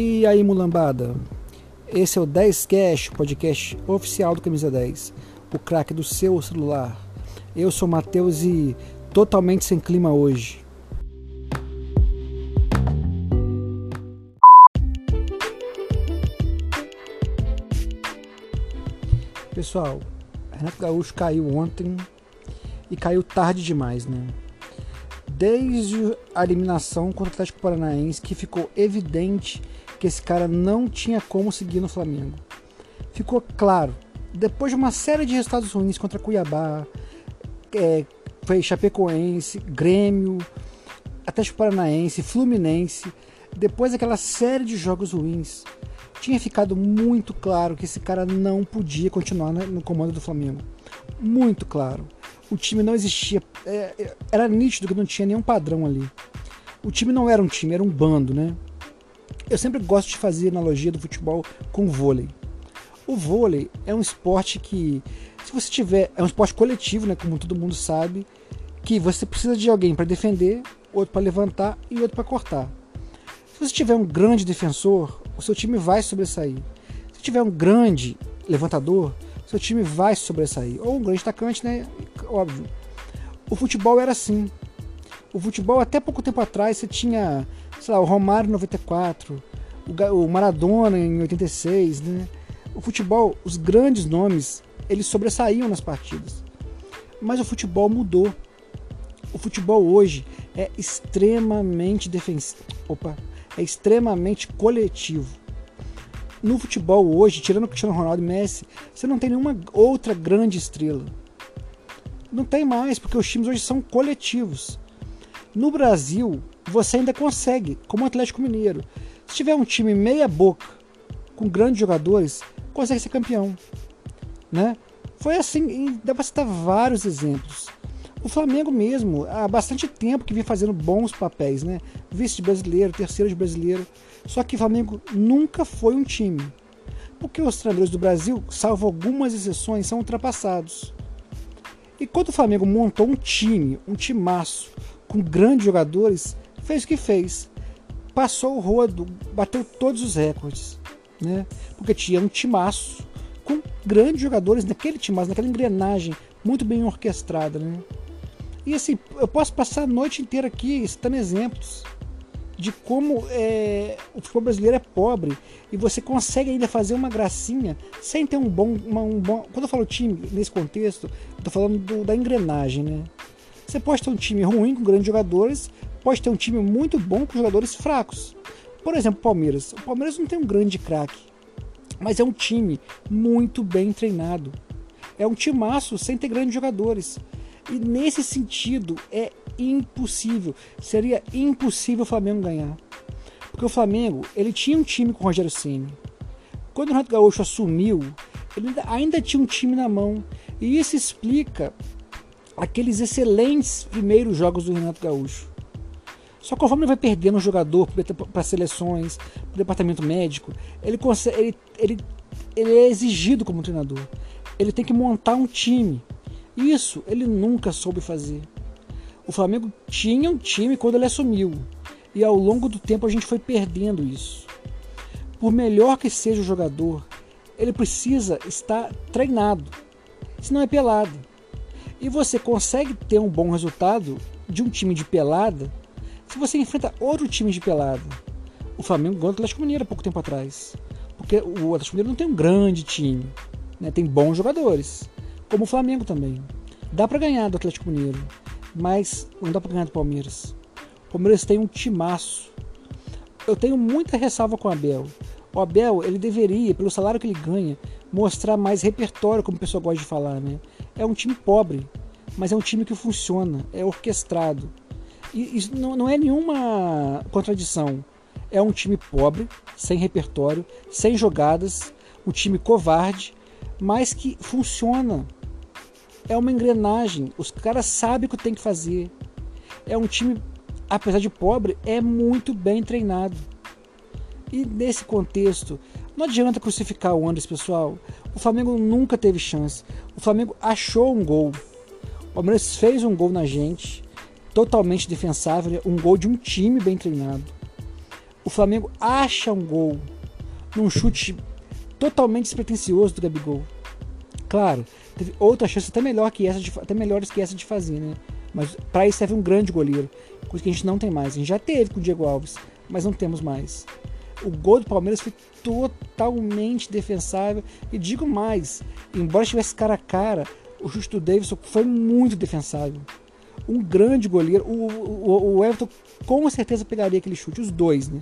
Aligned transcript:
E 0.00 0.24
aí, 0.24 0.44
mulambada? 0.44 1.12
Esse 1.88 2.20
é 2.20 2.22
o 2.22 2.24
10 2.24 2.66
Cash, 2.66 3.08
podcast 3.08 3.76
oficial 3.84 4.32
do 4.32 4.40
Camisa 4.40 4.70
10, 4.70 5.12
o 5.52 5.58
craque 5.58 5.92
do 5.92 6.04
seu 6.04 6.40
celular. 6.40 6.96
Eu 7.56 7.68
sou 7.72 7.88
o 7.88 7.90
Matheus 7.90 8.44
e 8.44 8.76
totalmente 9.12 9.64
sem 9.64 9.80
clima 9.80 10.12
hoje. 10.12 10.64
Pessoal, 19.52 19.98
Renato 20.52 20.80
Gaúcho 20.80 21.12
caiu 21.12 21.56
ontem 21.56 21.96
e 22.88 22.96
caiu 22.96 23.24
tarde 23.24 23.64
demais, 23.64 24.06
né? 24.06 24.28
Desde 25.26 26.16
a 26.36 26.44
eliminação 26.44 27.10
contra 27.10 27.32
o 27.32 27.34
Atlético 27.34 27.60
Paranaense 27.60 28.22
que 28.22 28.36
ficou 28.36 28.70
evidente 28.76 29.60
que 29.98 30.06
esse 30.06 30.22
cara 30.22 30.46
não 30.46 30.88
tinha 30.88 31.20
como 31.20 31.50
seguir 31.50 31.80
no 31.80 31.88
Flamengo. 31.88 32.36
Ficou 33.12 33.42
claro, 33.56 33.94
depois 34.32 34.70
de 34.70 34.76
uma 34.76 34.90
série 34.90 35.26
de 35.26 35.34
resultados 35.34 35.72
ruins 35.72 35.98
contra 35.98 36.18
Cuiabá, 36.18 36.86
é, 37.74 38.04
foi 38.42 38.62
Chapecoense, 38.62 39.58
Grêmio, 39.58 40.38
Atlético 41.26 41.58
Paranaense, 41.58 42.22
Fluminense, 42.22 43.12
depois 43.56 43.92
daquela 43.92 44.16
série 44.16 44.64
de 44.64 44.76
jogos 44.76 45.12
ruins, 45.12 45.64
tinha 46.20 46.38
ficado 46.38 46.74
muito 46.76 47.32
claro 47.34 47.76
que 47.76 47.84
esse 47.84 48.00
cara 48.00 48.24
não 48.24 48.64
podia 48.64 49.10
continuar 49.10 49.52
no 49.52 49.82
comando 49.82 50.12
do 50.12 50.20
Flamengo. 50.20 50.60
Muito 51.20 51.66
claro. 51.66 52.06
O 52.50 52.56
time 52.56 52.82
não 52.82 52.94
existia. 52.94 53.42
É, 53.66 53.94
é, 53.98 54.16
era 54.32 54.48
nítido 54.48 54.88
que 54.88 54.94
não 54.94 55.04
tinha 55.04 55.26
nenhum 55.26 55.42
padrão 55.42 55.84
ali. 55.84 56.08
O 56.82 56.90
time 56.90 57.12
não 57.12 57.28
era 57.28 57.42
um 57.42 57.46
time, 57.46 57.74
era 57.74 57.82
um 57.82 57.88
bando, 57.88 58.32
né? 58.32 58.54
Eu 59.48 59.56
sempre 59.56 59.82
gosto 59.82 60.08
de 60.08 60.16
fazer 60.16 60.48
analogia 60.48 60.92
do 60.92 60.98
futebol 60.98 61.44
com 61.72 61.86
o 61.86 61.88
vôlei. 61.88 62.28
O 63.06 63.16
vôlei 63.16 63.70
é 63.86 63.94
um 63.94 64.00
esporte 64.00 64.58
que, 64.58 65.02
se 65.44 65.52
você 65.52 65.70
tiver, 65.70 66.10
é 66.14 66.22
um 66.22 66.26
esporte 66.26 66.52
coletivo, 66.52 67.06
né, 67.06 67.14
como 67.14 67.38
todo 67.38 67.58
mundo 67.58 67.74
sabe, 67.74 68.26
que 68.82 68.98
você 68.98 69.24
precisa 69.24 69.56
de 69.56 69.70
alguém 69.70 69.94
para 69.94 70.04
defender, 70.04 70.62
outro 70.92 71.12
para 71.12 71.22
levantar 71.22 71.78
e 71.90 72.00
outro 72.00 72.14
para 72.14 72.24
cortar. 72.24 72.68
Se 73.54 73.60
você 73.60 73.72
tiver 73.72 73.94
um 73.94 74.04
grande 74.04 74.44
defensor, 74.44 75.22
o 75.36 75.42
seu 75.42 75.54
time 75.54 75.78
vai 75.78 76.02
sobressair. 76.02 76.56
Se 77.12 77.20
tiver 77.20 77.42
um 77.42 77.50
grande 77.50 78.16
levantador, 78.48 79.14
seu 79.46 79.58
time 79.58 79.82
vai 79.82 80.14
sobressair. 80.14 80.78
Ou 80.80 80.96
um 80.96 81.02
grande 81.02 81.20
atacante, 81.22 81.64
né? 81.64 81.86
Óbvio. 82.28 82.66
O 83.50 83.56
futebol 83.56 83.98
era 83.98 84.12
assim. 84.12 84.50
O 85.32 85.40
futebol, 85.40 85.80
até 85.80 85.98
pouco 85.98 86.22
tempo 86.22 86.40
atrás, 86.40 86.76
você 86.76 86.86
tinha 86.86 87.46
sei 87.80 87.94
lá, 87.94 88.00
o 88.00 88.04
Romário 88.04 88.48
em 88.48 88.52
94, 88.52 89.42
o 90.12 90.28
Maradona 90.28 90.98
em 90.98 91.20
86, 91.20 92.00
né? 92.00 92.28
O 92.74 92.80
futebol, 92.80 93.36
os 93.44 93.56
grandes 93.56 94.04
nomes, 94.04 94.62
eles 94.88 95.06
sobressaíam 95.06 95.68
nas 95.68 95.80
partidas. 95.80 96.44
Mas 97.20 97.40
o 97.40 97.44
futebol 97.44 97.88
mudou. 97.88 98.32
O 99.32 99.38
futebol 99.38 99.84
hoje 99.84 100.24
é 100.56 100.70
extremamente 100.78 102.08
defensivo. 102.08 102.62
Opa, 102.86 103.16
é 103.56 103.62
extremamente 103.62 104.46
coletivo. 104.48 105.36
No 106.42 106.58
futebol 106.58 107.16
hoje, 107.16 107.40
tirando 107.40 107.64
o 107.64 107.68
Cristiano 107.68 107.94
Ronaldo 107.94 108.22
e 108.22 108.26
Messi, 108.26 108.64
você 108.94 109.06
não 109.06 109.18
tem 109.18 109.30
nenhuma 109.30 109.58
outra 109.72 110.14
grande 110.14 110.56
estrela. 110.56 111.04
Não 112.30 112.44
tem 112.44 112.64
mais, 112.64 112.98
porque 112.98 113.18
os 113.18 113.28
times 113.28 113.48
hoje 113.48 113.58
são 113.58 113.80
coletivos. 113.80 114.78
No 115.54 115.70
Brasil, 115.70 116.40
você 116.68 116.98
ainda 116.98 117.12
consegue, 117.12 117.78
como 117.88 118.04
o 118.04 118.06
Atlético 118.06 118.40
Mineiro. 118.40 118.82
Se 119.26 119.36
tiver 119.36 119.54
um 119.54 119.64
time 119.64 119.94
meia 119.94 120.28
boca, 120.28 120.66
com 121.34 121.48
grandes 121.48 121.78
jogadores, 121.78 122.42
consegue 122.72 123.00
ser 123.00 123.08
campeão. 123.08 123.56
Né? 124.50 124.76
Foi 125.18 125.36
assim, 125.36 126.00
dá 126.04 126.14
para 126.14 126.24
citar 126.24 126.46
vários 126.46 127.04
exemplos. 127.04 127.66
O 128.22 128.28
Flamengo 128.28 128.70
mesmo, 128.72 129.26
há 129.26 129.46
bastante 129.46 129.86
tempo 129.86 130.24
que 130.24 130.34
vem 130.34 130.42
fazendo 130.42 130.72
bons 130.72 131.12
papéis, 131.12 131.62
né? 131.62 131.80
Vice 132.10 132.36
de 132.36 132.42
brasileiro, 132.42 132.92
terceiro 132.92 133.28
de 133.28 133.34
brasileiro. 133.34 133.86
Só 134.26 134.42
que 134.42 134.56
o 134.56 134.58
Flamengo 134.58 135.00
nunca 135.12 135.64
foi 135.64 135.94
um 135.94 136.02
time. 136.02 136.42
Porque 137.18 137.40
os 137.40 137.58
treinadores 137.58 137.90
do 137.90 137.98
Brasil, 137.98 138.42
salvo 138.48 138.86
algumas 138.86 139.34
exceções, 139.34 139.86
são 139.86 139.98
ultrapassados. 139.98 140.92
E 142.00 142.06
quando 142.06 142.28
o 142.28 142.32
Flamengo 142.32 142.66
montou 142.66 143.06
um 143.06 143.14
time, 143.14 143.78
um 143.86 143.94
timaço, 143.94 144.70
com 145.08 145.20
grandes 145.20 145.64
jogadores, 145.64 146.36
fez 146.68 146.84
o 146.84 146.86
que 146.86 146.96
fez. 146.98 147.48
Passou 148.14 148.56
o 148.56 148.60
rodo, 148.60 149.06
bateu 149.32 149.64
todos 149.64 150.02
os 150.02 150.16
recordes. 150.16 150.78
Né? 151.20 151.46
Porque 151.76 151.94
tinha 151.94 152.20
um 152.20 152.28
timaço 152.28 153.06
com 153.42 153.62
grandes 153.84 154.20
jogadores 154.20 154.64
naquele 154.64 154.98
timaço, 154.98 155.30
naquela 155.30 155.48
engrenagem 155.48 156.14
muito 156.44 156.64
bem 156.64 156.84
orquestrada. 156.84 157.58
Né? 157.58 157.78
E 158.66 158.74
assim, 158.74 158.98
eu 159.16 159.26
posso 159.26 159.52
passar 159.54 159.84
a 159.84 159.86
noite 159.86 160.20
inteira 160.20 160.48
aqui 160.48 160.86
citando 160.86 161.16
exemplos 161.16 161.82
de 162.56 162.70
como 162.72 163.24
é, 163.30 163.96
o 164.14 164.20
futebol 164.20 164.42
brasileiro 164.42 164.76
é 164.76 164.80
pobre 164.80 165.38
e 165.72 165.76
você 165.76 166.02
consegue 166.02 166.50
ainda 166.50 166.66
fazer 166.66 166.92
uma 166.92 167.08
gracinha 167.08 167.78
sem 168.02 168.26
ter 168.26 168.36
um 168.36 168.48
bom, 168.48 168.76
uma, 168.84 169.00
um 169.00 169.20
bom. 169.20 169.46
Quando 169.52 169.62
eu 169.62 169.68
falo 169.68 169.86
time 169.86 170.20
nesse 170.32 170.50
contexto, 170.50 171.08
tô 171.42 171.50
falando 171.50 171.78
do, 171.78 172.04
da 172.04 172.14
engrenagem, 172.14 172.82
né? 172.82 173.04
Você 173.66 173.78
pode 173.78 174.02
ter 174.02 174.10
um 174.10 174.16
time 174.16 174.42
ruim 174.42 174.74
com 174.74 174.82
grandes 174.82 175.06
jogadores, 175.06 175.70
pode 176.08 176.22
ter 176.22 176.30
um 176.30 176.36
time 176.36 176.58
muito 176.58 176.98
bom 176.98 177.26
com 177.26 177.36
jogadores 177.36 177.74
fracos. 177.74 178.34
Por 178.82 178.94
exemplo, 178.94 179.20
o 179.20 179.22
Palmeiras. 179.22 179.74
O 179.74 179.82
Palmeiras 179.82 180.18
não 180.18 180.24
tem 180.24 180.38
um 180.38 180.46
grande 180.46 180.78
craque, 180.78 181.20
mas 182.00 182.18
é 182.18 182.24
um 182.24 182.32
time 182.32 182.80
muito 183.10 183.62
bem 183.62 183.92
treinado. 183.92 184.50
É 185.18 185.26
um 185.26 185.34
timaço 185.34 185.98
sem 185.98 186.16
ter 186.16 186.28
grandes 186.28 186.54
jogadores. 186.54 187.18
E 187.70 187.74
nesse 187.74 188.24
sentido 188.24 188.96
é 189.12 189.30
impossível, 189.58 190.54
seria 190.80 191.22
impossível 191.30 192.04
o 192.04 192.06
Flamengo 192.06 192.40
ganhar. 192.40 192.74
Porque 193.50 193.66
o 193.66 193.68
Flamengo, 193.68 194.24
ele 194.34 194.50
tinha 194.50 194.78
um 194.78 194.82
time 194.82 195.12
com 195.12 195.24
o 195.24 195.26
Rogério 195.26 195.50
Ceni. 195.50 195.92
Quando 196.72 196.88
o 196.88 196.92
Renato 196.92 197.10
Gaúcho 197.10 197.42
assumiu, 197.42 198.00
ele 198.56 198.74
ainda 198.86 199.20
tinha 199.20 199.42
um 199.42 199.46
time 199.46 199.76
na 199.76 199.90
mão. 199.90 200.24
E 200.58 200.78
isso 200.78 200.96
explica 200.96 201.70
aqueles 202.56 202.98
excelentes 202.98 203.84
primeiros 203.84 204.38
jogos 204.38 204.64
do 204.64 204.72
Renato 204.72 205.02
Gaúcho. 205.02 205.57
Só 206.48 206.56
conforme 206.56 206.84
ele 206.84 206.86
vai 206.86 206.96
perdendo 206.96 207.36
um 207.36 207.40
jogador 207.40 207.86
para 208.32 208.42
seleções, 208.42 209.18
para 209.18 209.58
departamento 209.58 210.02
médico, 210.02 210.50
ele, 210.82 210.96
consegue, 210.96 211.36
ele, 211.38 211.54
ele, 211.78 211.98
ele 212.56 212.72
é 212.72 212.88
exigido 212.88 213.44
como 213.44 213.60
treinador. 213.60 214.00
Ele 214.58 214.72
tem 214.72 214.82
que 214.82 214.94
montar 214.94 215.34
um 215.34 215.46
time. 215.46 216.02
Isso 216.56 217.04
ele 217.06 217.26
nunca 217.26 217.70
soube 217.70 218.00
fazer. 218.00 218.40
O 219.26 219.30
Flamengo 219.30 219.70
tinha 219.88 220.30
um 220.30 220.38
time 220.38 220.74
quando 220.74 220.94
ele 220.94 221.04
assumiu. 221.04 221.52
E 222.14 222.24
ao 222.24 222.34
longo 222.34 222.66
do 222.66 222.78
tempo 222.78 223.04
a 223.04 223.10
gente 223.10 223.26
foi 223.26 223.38
perdendo 223.38 224.02
isso. 224.02 224.46
Por 225.38 225.52
melhor 225.52 225.98
que 225.98 226.08
seja 226.08 226.40
o 226.40 226.44
jogador, 226.44 227.06
ele 227.58 227.74
precisa 227.74 228.38
estar 228.48 228.90
treinado. 229.12 229.70
Senão 230.40 230.62
é 230.62 230.66
pelado. 230.66 231.12
E 232.00 232.08
você 232.08 232.38
consegue 232.38 232.94
ter 232.94 233.18
um 233.18 233.28
bom 233.28 233.50
resultado 233.50 234.16
de 234.48 234.62
um 234.62 234.70
time 234.70 234.94
de 234.94 235.04
pelada 235.04 235.70
se 236.28 236.38
você 236.38 236.58
enfrenta 236.58 236.94
outro 237.00 237.26
time 237.26 237.50
de 237.50 237.60
pelada. 237.60 238.02
O 238.76 238.82
Flamengo 238.82 239.16
ganhou 239.16 239.28
o 239.28 239.32
Atlético 239.32 239.60
Mineiro 239.60 239.84
há 239.84 239.86
pouco 239.86 240.02
tempo 240.02 240.18
atrás. 240.18 240.76
Porque 241.16 241.36
o 241.36 241.74
Atlético 241.74 241.96
Mineiro 241.96 242.08
não 242.08 242.14
tem 242.14 242.26
um 242.26 242.34
grande 242.34 242.82
time. 242.82 243.26
Né? 243.80 243.90
Tem 243.90 244.04
bons 244.04 244.36
jogadores. 244.36 245.08
Como 245.50 245.64
o 245.64 245.66
Flamengo 245.66 246.04
também. 246.04 246.42
Dá 246.92 247.08
para 247.08 247.18
ganhar 247.18 247.48
do 247.48 247.56
Atlético 247.56 247.90
Mineiro. 247.90 248.22
Mas 248.74 249.28
não 249.42 249.50
dá 249.50 249.60
para 249.60 249.72
ganhar 249.72 249.86
do 249.86 249.92
Palmeiras. 249.92 250.54
O 251.08 251.12
Palmeiras 251.12 251.44
tem 251.44 251.58
um 251.58 251.66
timaço. 251.66 252.52
Eu 253.46 253.56
tenho 253.56 253.76
muita 253.76 254.16
ressalva 254.16 254.56
com 254.56 254.68
o 254.68 254.70
Abel. 254.70 255.06
O 255.54 255.60
Abel, 255.60 256.04
ele 256.04 256.18
deveria, 256.18 256.74
pelo 256.74 256.90
salário 256.90 257.18
que 257.18 257.26
ele 257.26 257.40
ganha, 257.40 257.76
mostrar 258.12 258.56
mais 258.56 258.82
repertório, 258.82 259.42
como 259.42 259.56
o 259.56 259.60
pessoal 259.60 259.80
gosta 259.80 259.98
de 259.98 260.04
falar, 260.04 260.40
né? 260.40 260.60
É 260.94 261.04
um 261.04 261.14
time 261.14 261.34
pobre, 261.34 261.88
mas 262.36 262.52
é 262.52 262.56
um 262.56 262.60
time 262.60 262.84
que 262.84 262.94
funciona, 262.94 263.66
é 263.72 263.84
orquestrado. 263.84 264.70
Isso 265.34 265.74
não, 265.76 265.96
não 265.96 266.08
é 266.08 266.16
nenhuma 266.16 267.24
contradição. 267.30 268.04
É 268.50 268.62
um 268.62 268.72
time 268.72 268.96
pobre, 268.96 269.48
sem 269.76 269.98
repertório, 269.98 270.64
sem 270.90 271.16
jogadas, 271.16 271.92
um 272.26 272.30
time 272.30 272.58
covarde, 272.58 273.34
mas 273.80 274.14
que 274.14 274.36
funciona. 274.40 275.26
É 276.28 276.36
uma 276.36 276.52
engrenagem. 276.52 277.32
Os 277.36 277.50
caras 277.50 277.86
sabem 277.86 278.26
o 278.26 278.28
que 278.28 278.36
tem 278.36 278.54
que 278.54 278.60
fazer. 278.60 279.10
É 279.86 279.96
um 279.96 280.06
time, 280.06 280.42
apesar 280.88 281.18
de 281.18 281.30
pobre, 281.30 281.76
é 281.84 282.00
muito 282.00 282.54
bem 282.54 282.82
treinado. 282.82 283.36
E 284.50 284.64
nesse 284.64 285.04
contexto, 285.04 285.78
não 286.16 286.24
adianta 286.26 286.58
crucificar 286.58 287.14
o 287.14 287.28
Anderson, 287.28 287.48
pessoal. 287.48 287.98
O 288.34 288.38
Flamengo 288.38 288.76
nunca 288.78 289.16
teve 289.16 289.38
chance. 289.38 289.84
O 290.16 290.20
Flamengo 290.20 290.56
achou 290.60 291.14
um 291.14 291.24
gol. 291.24 291.52
O 292.30 292.34
Palmeiras 292.34 292.76
fez 292.76 293.04
um 293.04 293.14
gol 293.14 293.30
na 293.30 293.44
gente, 293.44 294.02
totalmente 294.54 295.08
defensável, 295.08 295.80
um 295.84 295.96
gol 295.96 296.16
de 296.16 296.28
um 296.28 296.36
time 296.36 296.80
bem 296.80 296.96
treinado. 296.96 297.44
o 298.44 298.50
Flamengo 298.50 298.90
acha 299.00 299.52
um 299.52 299.62
gol 299.62 299.98
num 300.74 300.88
chute 300.88 301.36
totalmente 301.98 302.44
despretensioso 302.44 303.14
do 303.14 303.22
Gabigol. 303.22 303.62
Claro, 304.48 304.84
teve 305.16 305.34
outras 305.38 305.70
chances 305.70 305.90
até, 305.90 306.00
melhor 306.00 306.30
que 306.30 306.46
essa 306.46 306.58
de, 306.58 306.72
até 306.76 306.94
melhores 306.94 307.30
que 307.30 307.40
essa 307.40 307.54
de 307.54 307.64
fazer, 307.64 308.00
né? 308.00 308.14
Mas 308.54 308.76
para 308.90 309.06
isso 309.06 309.18
serve 309.18 309.34
um 309.34 309.42
grande 309.42 309.70
goleiro, 309.70 310.08
coisa 310.48 310.62
que 310.62 310.70
a 310.70 310.72
gente 310.72 310.86
não 310.86 310.98
tem 310.98 311.10
mais. 311.10 311.34
A 311.34 311.36
gente 311.36 311.48
já 311.48 311.58
teve 311.58 311.90
com 311.90 312.00
o 312.00 312.02
Diego 312.02 312.24
Alves, 312.26 312.56
mas 312.88 313.04
não 313.04 313.12
temos 313.12 313.40
mais. 313.40 313.84
O 314.42 314.50
gol 314.50 314.80
do 314.80 314.86
Palmeiras 314.86 315.20
foi 315.20 315.32
totalmente 315.62 316.90
defensável. 316.90 317.62
E 317.92 317.98
digo 317.98 318.26
mais, 318.26 318.82
embora 319.14 319.42
estivesse 319.42 319.74
cara 319.74 319.94
a 319.94 319.98
cara, 319.98 320.44
o 320.80 320.88
chute 320.88 321.10
do 321.10 321.20
Davidson 321.20 321.58
foi 321.60 321.84
muito 321.84 322.36
defensável. 322.36 323.00
Um 323.68 323.82
grande 323.82 324.28
goleiro. 324.28 324.64
O, 324.64 324.88
o, 324.88 325.56
o 325.56 325.64
Everton 325.64 325.88
com 326.26 326.48
certeza 326.48 326.84
pegaria 326.84 327.18
aquele 327.18 327.36
chute, 327.36 327.60
os 327.60 327.70
dois, 327.70 328.08
né? 328.08 328.20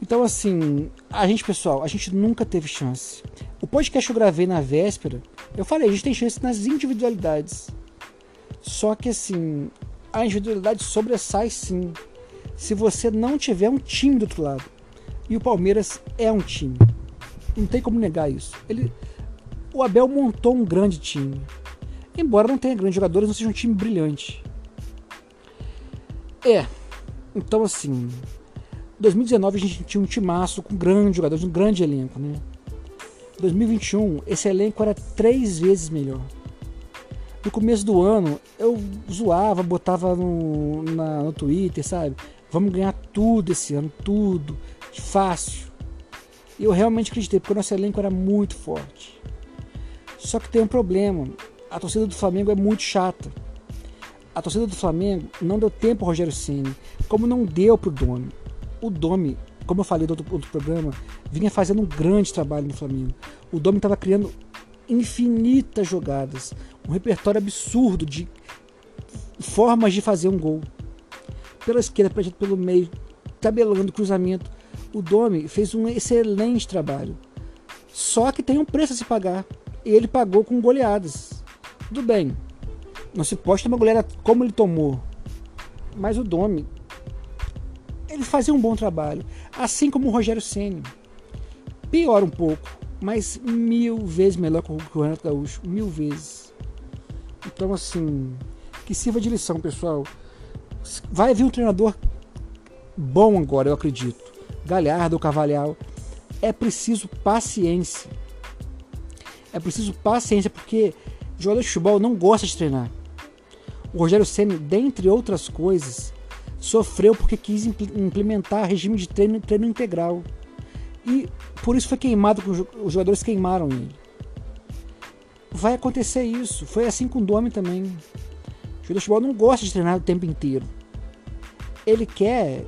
Então, 0.00 0.22
assim, 0.22 0.90
a 1.10 1.26
gente, 1.26 1.42
pessoal, 1.42 1.82
a 1.82 1.86
gente 1.86 2.14
nunca 2.14 2.44
teve 2.44 2.68
chance. 2.68 3.22
O 3.60 3.66
podcast 3.66 4.06
que 4.06 4.12
eu 4.12 4.20
gravei 4.20 4.46
na 4.46 4.60
véspera, 4.60 5.22
eu 5.56 5.64
falei, 5.64 5.88
a 5.88 5.90
gente 5.90 6.04
tem 6.04 6.12
chance 6.12 6.42
nas 6.42 6.66
individualidades. 6.66 7.70
Só 8.60 8.94
que, 8.94 9.08
assim, 9.08 9.70
a 10.12 10.24
individualidade 10.24 10.84
sobressai 10.84 11.48
sim. 11.48 11.92
Se 12.56 12.74
você 12.74 13.10
não 13.10 13.38
tiver 13.38 13.70
um 13.70 13.78
time 13.78 14.16
do 14.16 14.24
outro 14.24 14.42
lado. 14.42 14.64
E 15.28 15.36
o 15.36 15.40
Palmeiras 15.40 16.00
é 16.18 16.30
um 16.30 16.38
time. 16.38 16.76
Não 17.56 17.66
tem 17.66 17.80
como 17.80 17.98
negar 17.98 18.30
isso. 18.30 18.52
Ele, 18.68 18.92
o 19.72 19.82
Abel 19.82 20.06
montou 20.06 20.54
um 20.54 20.64
grande 20.64 20.98
time. 20.98 21.40
Embora 22.16 22.48
não 22.48 22.58
tenha 22.58 22.74
grandes 22.74 22.94
jogadores, 22.94 23.28
não 23.28 23.34
seja 23.34 23.50
um 23.50 23.52
time 23.52 23.74
brilhante. 23.74 24.42
É. 26.44 26.66
Então, 27.34 27.62
assim, 27.62 28.08
2019 29.00 29.56
a 29.56 29.60
gente 29.60 29.84
tinha 29.84 30.02
um 30.02 30.06
timaço 30.06 30.62
com 30.62 30.76
grandes 30.76 31.16
jogadores, 31.16 31.44
um 31.44 31.50
grande 31.50 31.82
elenco, 31.82 32.18
né? 32.18 32.40
2021 33.40 34.22
esse 34.26 34.48
elenco 34.48 34.82
era 34.82 34.94
três 34.94 35.58
vezes 35.58 35.90
melhor. 35.90 36.20
No 37.44 37.50
começo 37.50 37.84
do 37.84 38.00
ano 38.00 38.40
eu 38.58 38.78
zoava, 39.10 39.62
botava 39.62 40.14
no, 40.14 40.82
na, 40.84 41.22
no 41.24 41.32
Twitter, 41.32 41.86
sabe? 41.86 42.14
Vamos 42.50 42.72
ganhar 42.72 42.92
tudo 43.12 43.52
esse 43.52 43.74
ano, 43.74 43.92
tudo, 44.02 44.56
fácil. 44.92 45.66
E 46.58 46.64
eu 46.64 46.70
realmente 46.70 47.10
acreditei, 47.10 47.40
porque 47.40 47.52
o 47.52 47.56
nosso 47.56 47.74
elenco 47.74 47.98
era 47.98 48.10
muito 48.10 48.54
forte. 48.54 49.20
Só 50.16 50.38
que 50.38 50.48
tem 50.48 50.62
um 50.62 50.66
problema: 50.66 51.26
a 51.74 51.80
torcida 51.80 52.06
do 52.06 52.14
Flamengo 52.14 52.50
é 52.50 52.54
muito 52.54 52.82
chata. 52.82 53.30
A 54.34 54.40
torcida 54.40 54.66
do 54.66 54.74
Flamengo 54.74 55.28
não 55.42 55.58
deu 55.58 55.68
tempo 55.68 56.04
ao 56.04 56.08
Rogério 56.08 56.32
Ceni, 56.32 56.74
como 57.08 57.26
não 57.26 57.44
deu 57.44 57.76
pro 57.76 57.90
Domi 57.90 58.28
o 58.84 58.90
Domi, 58.90 59.38
como 59.66 59.80
eu 59.80 59.84
falei 59.84 60.06
do 60.06 60.10
outro, 60.10 60.26
outro 60.30 60.50
programa, 60.50 60.92
vinha 61.30 61.50
fazendo 61.50 61.80
um 61.80 61.86
grande 61.86 62.32
trabalho 62.32 62.66
no 62.68 62.74
Flamengo. 62.74 63.14
O 63.50 63.58
Domi 63.58 63.78
estava 63.78 63.96
criando 63.96 64.30
infinitas 64.86 65.88
jogadas, 65.88 66.52
um 66.86 66.92
repertório 66.92 67.38
absurdo 67.38 68.04
de 68.04 68.28
formas 69.40 69.94
de 69.94 70.02
fazer 70.02 70.28
um 70.28 70.38
gol. 70.38 70.60
Pela 71.64 71.80
esquerda, 71.80 72.14
pelo 72.38 72.58
meio, 72.58 72.90
tabelando 73.40 73.90
cruzamento. 73.90 74.50
O 74.92 75.00
Domi 75.00 75.48
fez 75.48 75.74
um 75.74 75.88
excelente 75.88 76.68
trabalho. 76.68 77.16
Só 77.88 78.30
que 78.30 78.42
tem 78.42 78.58
um 78.58 78.66
preço 78.66 78.92
a 78.92 78.96
se 78.96 79.04
pagar. 79.04 79.46
E 79.82 79.90
ele 79.90 80.06
pagou 80.06 80.44
com 80.44 80.60
goleadas. 80.60 81.33
Tudo 81.88 82.02
bem. 82.02 82.36
Não 83.14 83.24
se 83.24 83.36
pode 83.36 83.66
uma 83.66 83.76
goleada 83.76 84.06
como 84.22 84.44
ele 84.44 84.52
tomou. 84.52 85.00
Mas 85.96 86.18
o 86.18 86.24
Domi 86.24 86.66
ele 88.08 88.22
fazia 88.22 88.54
um 88.54 88.60
bom 88.60 88.76
trabalho, 88.76 89.24
assim 89.58 89.90
como 89.90 90.08
o 90.08 90.10
Rogério 90.10 90.40
Ceni. 90.40 90.82
Pior 91.90 92.22
um 92.22 92.28
pouco, 92.28 92.68
mas 93.00 93.38
mil 93.38 93.98
vezes 94.06 94.36
melhor 94.36 94.62
que 94.62 94.70
o 94.70 95.02
Renato 95.02 95.24
Gaúcho, 95.24 95.60
mil 95.66 95.88
vezes. 95.88 96.52
Então 97.46 97.72
assim, 97.72 98.34
que 98.86 98.94
sirva 98.94 99.20
de 99.20 99.28
lição, 99.28 99.60
pessoal. 99.60 100.04
Vai 101.10 101.34
vir 101.34 101.44
um 101.44 101.50
treinador 101.50 101.94
bom 102.96 103.38
agora, 103.38 103.68
eu 103.68 103.74
acredito. 103.74 104.32
Galhardo 104.64 105.16
ou 105.16 105.20
Cavalhal. 105.20 105.76
É 106.40 106.52
preciso 106.52 107.08
paciência. 107.08 108.10
É 109.52 109.58
preciso 109.58 109.92
paciência 109.94 110.50
porque 110.50 110.94
jogador 111.44 111.62
de 111.62 111.68
futebol 111.68 112.00
não 112.00 112.14
gosta 112.14 112.46
de 112.46 112.56
treinar. 112.56 112.90
O 113.92 113.98
Rogério 113.98 114.26
Ceni, 114.26 114.56
dentre 114.56 115.08
outras 115.08 115.48
coisas, 115.48 116.12
sofreu 116.58 117.14
porque 117.14 117.36
quis 117.36 117.66
implementar 117.66 118.68
regime 118.68 118.96
de 118.96 119.08
treino, 119.08 119.40
treino 119.40 119.66
integral. 119.66 120.22
E 121.06 121.28
por 121.62 121.76
isso 121.76 121.88
foi 121.88 121.98
queimado, 121.98 122.42
os 122.82 122.92
jogadores 122.92 123.22
queimaram 123.22 123.68
ele. 123.68 123.94
Vai 125.52 125.74
acontecer 125.74 126.24
isso. 126.24 126.66
Foi 126.66 126.86
assim 126.86 127.06
com 127.06 127.20
o 127.20 127.24
Domi 127.24 127.50
também. 127.50 127.82
O 127.82 127.86
jogador 128.82 128.94
de 128.94 129.00
futebol 129.00 129.20
não 129.20 129.32
gosta 129.32 129.64
de 129.64 129.72
treinar 129.72 129.96
o 129.96 130.00
tempo 130.00 130.24
inteiro. 130.26 130.66
Ele 131.86 132.06
quer 132.06 132.64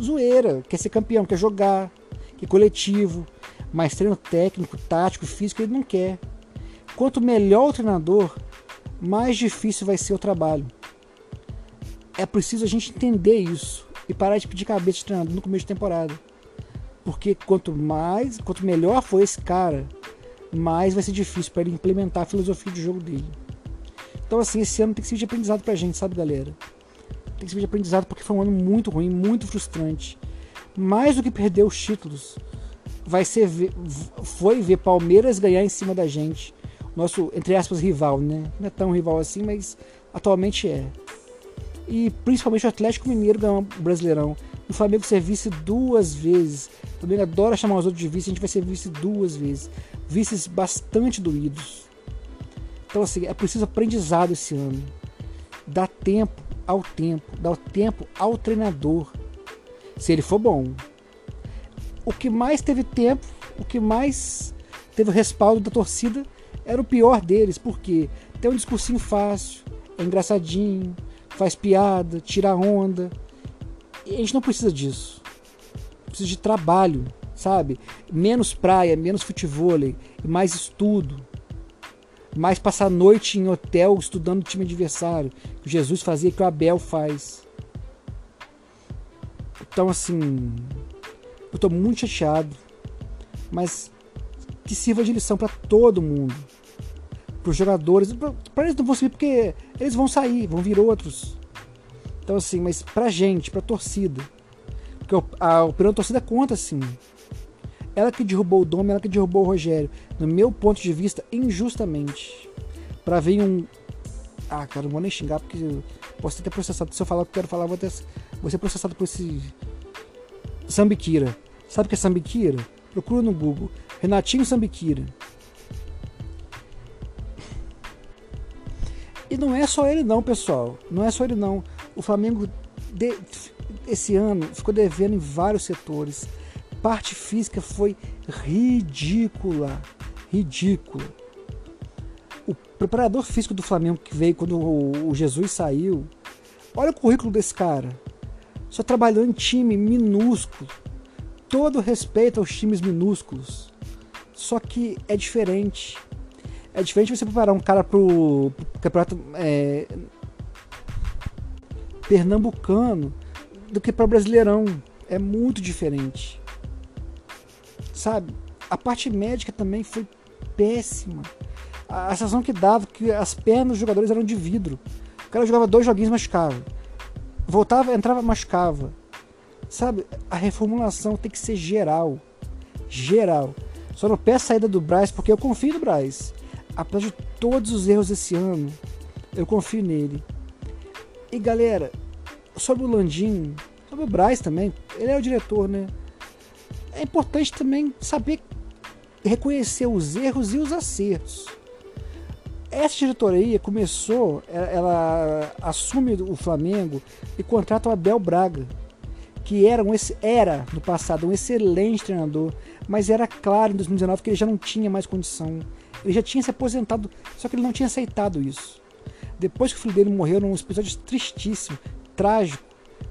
zoeira, 0.00 0.62
quer 0.68 0.78
ser 0.78 0.88
campeão, 0.88 1.24
quer 1.24 1.36
jogar, 1.36 1.90
quer 2.36 2.48
coletivo, 2.48 3.26
mas 3.72 3.94
treino 3.94 4.16
técnico, 4.16 4.76
tático, 4.76 5.26
físico 5.26 5.62
ele 5.62 5.72
não 5.72 5.82
quer. 5.82 6.18
Quanto 6.96 7.20
melhor 7.20 7.68
o 7.68 7.72
treinador, 7.72 8.34
mais 9.00 9.36
difícil 9.36 9.86
vai 9.86 9.98
ser 9.98 10.14
o 10.14 10.18
trabalho 10.18 10.66
é 12.16 12.26
preciso 12.26 12.64
a 12.64 12.68
gente 12.68 12.90
entender 12.90 13.38
isso 13.38 13.86
e 14.08 14.14
parar 14.14 14.38
de 14.38 14.46
pedir 14.46 14.64
cabeça 14.64 14.98
de 14.98 15.04
treinador 15.04 15.34
no 15.34 15.42
começo 15.42 15.62
de 15.62 15.74
temporada. 15.74 16.18
Porque 17.04 17.34
quanto 17.34 17.72
mais, 17.72 18.38
quanto 18.38 18.64
melhor 18.64 19.02
for 19.02 19.20
esse 19.20 19.40
cara, 19.40 19.86
mais 20.54 20.94
vai 20.94 21.02
ser 21.02 21.12
difícil 21.12 21.52
para 21.52 21.62
ele 21.62 21.72
implementar 21.72 22.22
a 22.22 22.26
filosofia 22.26 22.72
de 22.72 22.82
jogo 22.82 23.00
dele. 23.00 23.24
Então, 24.26 24.38
assim, 24.38 24.60
esse 24.60 24.82
ano 24.82 24.94
tem 24.94 25.02
que 25.02 25.08
ser 25.08 25.16
de 25.16 25.24
aprendizado 25.24 25.62
pra 25.62 25.74
gente, 25.74 25.96
sabe, 25.96 26.14
galera? 26.14 26.54
Tem 27.38 27.46
que 27.46 27.50
ser 27.50 27.58
de 27.58 27.64
aprendizado 27.64 28.06
porque 28.06 28.22
foi 28.22 28.36
um 28.36 28.42
ano 28.42 28.52
muito 28.52 28.90
ruim, 28.90 29.10
muito 29.10 29.46
frustrante. 29.46 30.18
Mais 30.76 31.16
do 31.16 31.22
que 31.22 31.30
perder 31.30 31.64
os 31.64 31.78
títulos, 31.78 32.38
vai 33.04 33.24
ser 33.24 33.46
ver, 33.46 33.72
foi 34.22 34.60
ver 34.60 34.78
Palmeiras 34.78 35.38
ganhar 35.38 35.62
em 35.64 35.68
cima 35.68 35.94
da 35.94 36.06
gente. 36.06 36.54
Nosso, 36.94 37.32
entre 37.34 37.56
aspas, 37.56 37.80
rival, 37.80 38.18
né? 38.18 38.44
Não 38.60 38.66
é 38.66 38.70
tão 38.70 38.90
rival 38.90 39.18
assim, 39.18 39.42
mas 39.42 39.76
atualmente 40.12 40.68
é 40.68 40.86
e 41.88 42.10
principalmente 42.24 42.64
o 42.66 42.68
Atlético 42.68 43.08
Mineiro 43.08 43.38
ganhou 43.38 43.58
o 43.58 43.82
Brasileirão. 43.82 44.36
O 44.68 44.72
Flamengo 44.72 45.04
ser 45.04 45.20
vice 45.20 45.50
duas 45.50 46.14
vezes. 46.14 46.70
O 46.96 47.00
Flamengo 47.00 47.22
adora 47.22 47.56
chamar 47.56 47.76
os 47.76 47.86
outros 47.86 48.00
de 48.00 48.08
vice, 48.08 48.30
a 48.30 48.32
gente 48.32 48.40
vai 48.40 48.48
ser 48.48 48.64
vice 48.64 48.88
duas 48.88 49.36
vezes. 49.36 49.70
Vices 50.08 50.46
bastante 50.46 51.20
doídos. 51.20 51.86
Então, 52.86 53.02
assim, 53.02 53.26
é 53.26 53.34
preciso 53.34 53.64
aprendizado 53.64 54.32
esse 54.32 54.54
ano. 54.54 54.82
Dá 55.66 55.86
tempo 55.86 56.40
ao 56.66 56.82
tempo, 56.82 57.36
dá 57.38 57.54
tempo 57.56 58.06
ao 58.18 58.38
treinador, 58.38 59.12
se 59.96 60.12
ele 60.12 60.22
for 60.22 60.38
bom. 60.38 60.72
O 62.04 62.12
que 62.12 62.30
mais 62.30 62.60
teve 62.60 62.84
tempo, 62.84 63.26
o 63.58 63.64
que 63.64 63.80
mais 63.80 64.54
teve 64.94 65.10
o 65.10 65.12
respaldo 65.12 65.60
da 65.60 65.70
torcida 65.70 66.24
era 66.64 66.80
o 66.80 66.84
pior 66.84 67.20
deles, 67.20 67.58
porque 67.58 68.08
tem 68.40 68.50
um 68.50 68.56
discursinho 68.56 68.98
fácil, 68.98 69.62
é 69.98 70.02
engraçadinho, 70.02 70.96
faz 71.30 71.54
piada, 71.54 72.20
tira 72.20 72.54
onda. 72.54 73.10
E 74.06 74.14
a 74.14 74.18
gente 74.18 74.34
não 74.34 74.40
precisa 74.40 74.70
disso. 74.70 75.22
Precisa 76.06 76.28
de 76.28 76.38
trabalho, 76.38 77.04
sabe? 77.34 77.78
Menos 78.12 78.54
praia, 78.54 78.96
menos 78.96 79.22
futebol 79.22 79.78
e 79.78 79.96
mais 80.24 80.54
estudo. 80.54 81.24
Mais 82.36 82.58
passar 82.58 82.86
a 82.86 82.90
noite 82.90 83.38
em 83.38 83.48
hotel 83.48 83.96
estudando 83.98 84.40
o 84.40 84.44
time 84.44 84.64
adversário. 84.64 85.30
Que 85.62 85.68
Jesus 85.68 86.02
fazia 86.02 86.30
que 86.30 86.42
o 86.42 86.46
Abel 86.46 86.78
faz. 86.78 87.42
Então, 89.60 89.88
assim, 89.88 90.52
eu 91.52 91.58
tô 91.58 91.68
muito 91.68 92.06
chateado, 92.06 92.54
mas 93.50 93.90
que 94.64 94.74
sirva 94.74 95.04
de 95.04 95.12
lição 95.12 95.36
para 95.36 95.48
todo 95.48 96.02
mundo 96.02 96.34
para 97.42 97.50
os 97.50 97.56
jogadores. 97.56 98.12
Para 98.54 98.64
eles 98.64 98.76
não 98.76 98.84
vão 98.84 98.94
subir 98.94 99.10
porque 99.10 99.54
eles 99.78 99.94
vão 99.94 100.06
sair, 100.06 100.46
vão 100.46 100.62
vir 100.62 100.78
outros. 100.78 101.36
Então, 102.22 102.36
assim, 102.36 102.60
mas 102.60 102.82
pra 102.82 103.10
gente, 103.10 103.50
pra 103.50 103.60
torcida. 103.60 104.22
Porque 104.98 105.14
a 105.40 105.64
opinião 105.64 105.92
da 105.92 105.96
torcida 105.96 106.20
conta, 106.20 106.54
assim. 106.54 106.80
Ela 107.94 108.10
que 108.10 108.24
derrubou 108.24 108.62
o 108.62 108.64
Dom, 108.64 108.88
ela 108.88 109.00
que 109.00 109.08
derrubou 109.08 109.42
o 109.42 109.46
Rogério. 109.46 109.90
No 110.18 110.26
meu 110.26 110.50
ponto 110.50 110.80
de 110.80 110.92
vista, 110.92 111.24
injustamente. 111.32 112.48
Pra 113.04 113.20
vir 113.20 113.42
um. 113.42 113.66
Ah, 114.48 114.66
cara, 114.66 114.84
não 114.84 114.90
vou 114.90 115.00
nem 115.00 115.10
xingar 115.10 115.40
porque 115.40 115.58
posso 116.20 116.42
ter 116.42 116.50
processado. 116.50 116.94
Se 116.94 117.02
eu 117.02 117.06
falar 117.06 117.22
o 117.22 117.24
que 117.24 117.30
eu 117.30 117.34
quero 117.34 117.48
falar, 117.48 117.66
vou, 117.66 117.76
ter... 117.76 117.92
vou 118.40 118.50
ser 118.50 118.58
processado 118.58 118.94
por 118.94 119.04
esse. 119.04 119.42
Sambiquira. 120.68 121.36
Sabe 121.68 121.86
o 121.86 121.88
que 121.88 121.94
é 121.94 121.98
Sambiquira? 121.98 122.64
Procura 122.92 123.20
no 123.20 123.32
Google. 123.32 123.70
Renatinho 124.00 124.44
Sambiquira. 124.44 125.04
E 129.32 129.38
não 129.38 129.54
é 129.54 129.66
só 129.66 129.88
ele 129.88 130.04
não, 130.04 130.22
pessoal. 130.22 130.78
Não 130.90 131.02
é 131.02 131.10
só 131.10 131.24
ele 131.24 131.34
não. 131.34 131.64
O 131.96 132.02
Flamengo 132.02 132.46
de, 132.92 133.18
esse 133.88 134.14
ano 134.14 134.44
ficou 134.52 134.74
devendo 134.74 135.14
em 135.14 135.18
vários 135.18 135.64
setores. 135.64 136.28
Parte 136.82 137.14
física 137.14 137.62
foi 137.62 137.96
ridícula. 138.28 139.80
Ridícula. 140.30 141.04
O 142.46 142.54
preparador 142.54 143.22
físico 143.22 143.54
do 143.54 143.62
Flamengo 143.62 143.98
que 144.04 144.14
veio 144.14 144.34
quando 144.34 144.60
o 144.60 145.14
Jesus 145.14 145.50
saiu. 145.50 146.06
Olha 146.76 146.90
o 146.90 146.94
currículo 146.94 147.30
desse 147.30 147.54
cara. 147.54 147.88
Só 148.68 148.82
trabalhou 148.82 149.24
em 149.24 149.32
time 149.32 149.78
minúsculo. 149.78 150.70
Todo 151.48 151.80
respeito 151.80 152.38
aos 152.38 152.54
times 152.54 152.82
minúsculos. 152.82 153.72
Só 154.34 154.60
que 154.60 154.98
é 155.08 155.16
diferente. 155.16 155.96
É 156.74 156.82
diferente 156.82 157.16
você 157.16 157.24
preparar 157.24 157.54
um 157.54 157.60
cara 157.60 157.82
pro, 157.82 158.52
pro 158.56 158.71
campeonato 158.82 159.18
é, 159.34 159.86
pernambucano 162.08 163.14
do 163.70 163.80
que 163.80 163.92
para 163.92 164.04
o 164.04 164.08
brasileirão. 164.08 164.64
É 165.08 165.18
muito 165.18 165.62
diferente. 165.62 166.40
Sabe? 167.92 168.34
A 168.68 168.76
parte 168.76 169.08
médica 169.08 169.52
também 169.52 169.84
foi 169.84 170.06
péssima. 170.56 171.22
A, 171.88 172.08
a 172.08 172.10
sensação 172.16 172.42
que 172.42 172.52
dava 172.52 172.86
que 172.86 173.10
as 173.10 173.34
pernas 173.34 173.68
dos 173.68 173.78
jogadores 173.78 174.10
eram 174.10 174.24
de 174.24 174.34
vidro. 174.34 174.78
O 175.26 175.30
cara 175.30 175.46
jogava 175.46 175.66
dois 175.66 175.86
joguinhos 175.86 176.10
machucava. 176.10 176.62
Voltava, 177.46 177.94
entrava, 177.94 178.20
machucava. 178.20 178.92
Sabe? 179.68 180.04
A 180.30 180.36
reformulação 180.36 181.16
tem 181.16 181.30
que 181.30 181.38
ser 181.38 181.56
geral. 181.56 182.18
Geral. 182.88 183.54
Só 183.94 184.08
não 184.08 184.16
peço 184.16 184.46
saída 184.46 184.66
do 184.66 184.80
Braz 184.80 185.10
porque 185.10 185.30
eu 185.30 185.38
confio 185.38 185.74
no 185.74 185.80
Braz 185.80 186.34
apesar 186.76 187.06
de 187.08 187.14
todos 187.38 187.72
os 187.72 187.88
erros 187.88 188.08
desse 188.08 188.34
ano, 188.34 188.72
eu 189.34 189.46
confio 189.46 189.82
nele. 189.82 190.22
E 191.30 191.38
galera, 191.38 191.90
sobre 192.56 192.84
o 192.84 192.86
Landim, 192.86 193.54
sobre 193.88 194.04
o 194.04 194.08
Braz 194.08 194.40
também, 194.40 194.72
ele 194.96 195.10
é 195.10 195.16
o 195.16 195.22
diretor, 195.22 195.68
né? 195.68 195.86
É 196.94 197.02
importante 197.02 197.52
também 197.52 197.94
saber 198.00 198.40
reconhecer 199.24 199.86
os 199.86 200.16
erros 200.16 200.52
e 200.52 200.58
os 200.58 200.72
acertos. 200.72 201.46
Essa 202.70 202.98
diretoria 202.98 203.58
começou, 203.58 204.42
ela, 204.48 205.52
assume 205.60 206.14
o 206.14 206.34
Flamengo 206.34 207.02
e 207.38 207.42
contrata 207.42 207.88
o 207.88 207.92
Abel 207.92 208.18
Braga, 208.18 208.66
que 209.44 209.66
era, 209.66 209.82
um, 209.82 209.90
era 210.22 210.64
no 210.72 210.80
passado 210.80 211.26
um 211.26 211.32
excelente 211.32 212.04
treinador, 212.04 212.52
mas 212.88 213.10
era 213.10 213.26
claro 213.26 213.72
em 213.72 213.76
2019 213.76 214.22
que 214.22 214.30
ele 214.30 214.36
já 214.36 214.46
não 214.46 214.56
tinha 214.56 214.88
mais 214.88 215.06
condição 215.06 215.60
ele 216.04 216.12
já 216.12 216.22
tinha 216.22 216.42
se 216.42 216.50
aposentado, 216.50 217.10
só 217.36 217.48
que 217.48 217.56
ele 217.56 217.62
não 217.62 217.72
tinha 217.72 217.86
aceitado 217.86 218.40
isso. 218.40 218.80
Depois 219.38 219.72
que 219.72 219.78
o 219.78 219.82
filho 219.82 219.94
dele 219.94 220.10
morreu 220.10 220.40
num 220.40 220.54
episódio 220.54 220.96
tristíssimo, 220.98 221.78
trágico, 222.14 222.62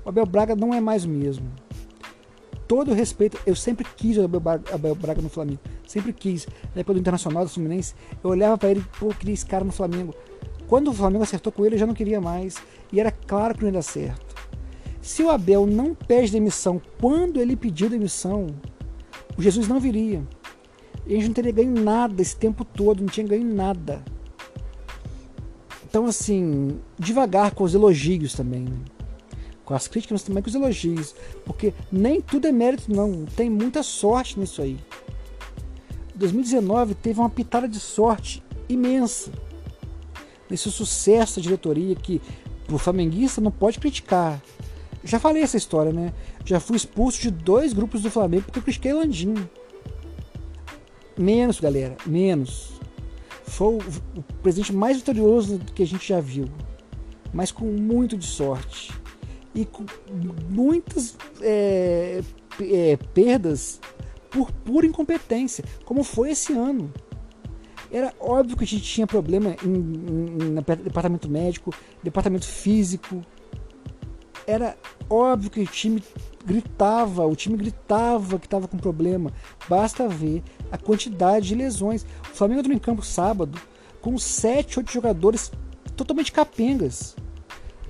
o 0.05 0.10
Abel 0.10 0.25
Braga 0.25 0.55
não 0.55 0.74
é 0.74 0.79
mais 0.79 1.05
o 1.05 1.10
mesmo. 1.10 1.51
Todo 2.67 2.91
o 2.91 2.93
respeito, 2.93 3.38
eu 3.45 3.55
sempre 3.55 3.86
quis 3.98 4.17
o 4.17 4.24
Abel 4.24 4.39
Braga, 4.39 4.74
Abel 4.74 4.95
Braga 4.95 5.21
no 5.21 5.29
Flamengo, 5.29 5.60
sempre 5.86 6.13
quis. 6.13 6.48
Na 6.74 6.81
época 6.81 6.93
do 6.93 7.00
Internacional 7.00 7.43
do 7.43 7.50
Fluminense, 7.50 7.93
eu 8.24 8.29
olhava 8.29 8.57
para 8.57 8.71
ele, 8.71 8.83
pô, 8.98 9.07
eu 9.07 9.13
queria 9.13 9.33
esse 9.33 9.45
cara 9.45 9.65
no 9.65 9.71
Flamengo. 9.71 10.15
Quando 10.67 10.89
o 10.89 10.93
Flamengo 10.93 11.24
acertou 11.24 11.51
com 11.51 11.65
ele, 11.65 11.75
eu 11.75 11.79
já 11.79 11.86
não 11.86 11.93
queria 11.93 12.21
mais, 12.21 12.55
e 12.93 13.00
era 13.00 13.12
claro 13.12 13.55
que 13.55 13.62
não 13.62 13.67
ia 13.67 13.74
dar 13.74 13.81
certo. 13.81 14.36
Se 15.01 15.21
o 15.21 15.29
Abel 15.29 15.65
não 15.65 15.93
pede 15.93 16.31
demissão 16.31 16.81
quando 17.00 17.41
ele 17.41 17.57
pediu 17.57 17.89
demissão, 17.89 18.48
o 19.38 19.41
Jesus 19.41 19.67
não 19.67 19.79
viria. 19.79 20.24
E 21.05 21.13
a 21.13 21.17
gente 21.17 21.27
não 21.27 21.34
teria 21.34 21.51
ganho 21.51 21.72
nada 21.72 22.22
esse 22.22 22.36
tempo 22.36 22.63
todo, 22.63 23.01
não 23.01 23.08
tinha 23.08 23.25
ganho 23.25 23.46
nada. 23.46 24.03
Então, 25.91 26.05
assim, 26.05 26.79
devagar 26.98 27.51
com 27.51 27.63
os 27.63 27.74
elogios 27.74 28.34
também. 28.34 28.62
Né? 28.62 28.77
Com 29.65 29.74
as 29.74 29.88
críticas, 29.88 30.22
mas 30.22 30.24
também 30.24 30.41
com 30.41 30.50
os 30.50 30.55
elogios. 30.55 31.13
Porque 31.46 31.74
nem 31.91 32.22
tudo 32.22 32.48
é 32.48 32.51
mérito, 32.51 32.93
não. 32.93 33.25
Tem 33.25 33.50
muita 33.50 33.84
sorte 33.84 34.39
nisso 34.39 34.62
aí. 34.62 34.79
2019 36.15 36.96
teve 36.96 37.20
uma 37.20 37.29
pitada 37.29 37.67
de 37.67 37.79
sorte 37.79 38.43
imensa. 38.70 39.31
Nesse 40.50 40.72
sucesso 40.72 41.38
da 41.38 41.41
diretoria 41.41 41.96
que 41.96 42.22
o 42.70 42.77
flamenguista 42.77 43.41
não 43.41 43.51
pode 43.51 43.79
criticar. 43.79 44.41
Já 45.03 45.20
falei 45.20 45.41
essa 45.41 45.58
história, 45.58 45.91
né? 45.91 46.13
Já 46.46 46.60
fui 46.60 46.77
expulso 46.77 47.22
de 47.22 47.31
dois 47.31 47.74
grupos 47.74 48.01
do 48.01 48.12
Flamengo 48.12 48.43
porque 48.43 48.60
eu 48.60 48.63
critiquei 48.63 48.93
Landim. 48.93 49.34
Menos, 51.18 51.60
galera, 51.60 51.98
menos. 52.06 52.80
Foi 53.44 53.75
o, 53.75 54.24
presidente 54.41 54.74
mais 54.74 54.98
vitorioso 54.98 55.60
que 55.75 55.84
a 55.84 55.88
gente 55.88 56.08
já 56.08 56.20
viu, 56.20 56.46
mas 57.34 57.51
com 57.51 57.65
muito 57.65 58.18
de 58.18 58.25
sorte 58.25 58.94
e 59.53 59.65
com 59.65 59.86
muitas 60.50 61.18
é, 61.41 62.22
é, 62.62 62.98
perdas 63.13 63.80
por 64.30 64.51
pura 64.51 64.86
incompetência, 64.86 65.63
como 65.84 66.03
foi 66.03 66.32
esse 66.32 66.53
ano. 66.53 66.91
Era 67.91 68.13
óbvio 68.22 68.56
que 68.56 68.63
a 68.63 68.68
gente 68.68 68.84
tinha 68.84 69.06
problema 69.06 69.53
em, 69.65 69.74
em, 69.74 70.48
em 70.48 70.84
departamento 70.84 71.30
médico, 71.30 71.74
departamento 72.01 72.46
físico. 72.48 73.22
Era 74.48 74.77
óbvio 75.10 75.50
que 75.50 75.62
o 75.62 75.67
time 75.67 76.03
gritava, 76.45 77.25
o 77.25 77.36
time 77.36 77.57
gritava 77.57 78.39
que 78.39 78.48
estava 78.48 78.67
com 78.67 78.77
problema. 78.77 79.31
Basta 79.69 80.07
ver 80.07 80.43
a 80.71 80.77
quantidade 80.77 81.48
de 81.50 81.55
lesões. 81.55 82.05
O 82.31 82.36
Flamengo 82.36 82.62
entrou 82.62 82.75
em 82.75 82.79
campo 82.79 83.03
sábado 83.03 83.60
com 84.01 84.17
7, 84.17 84.79
8 84.79 84.91
jogadores 84.91 85.51
totalmente 85.95 86.31
capengas. 86.31 87.15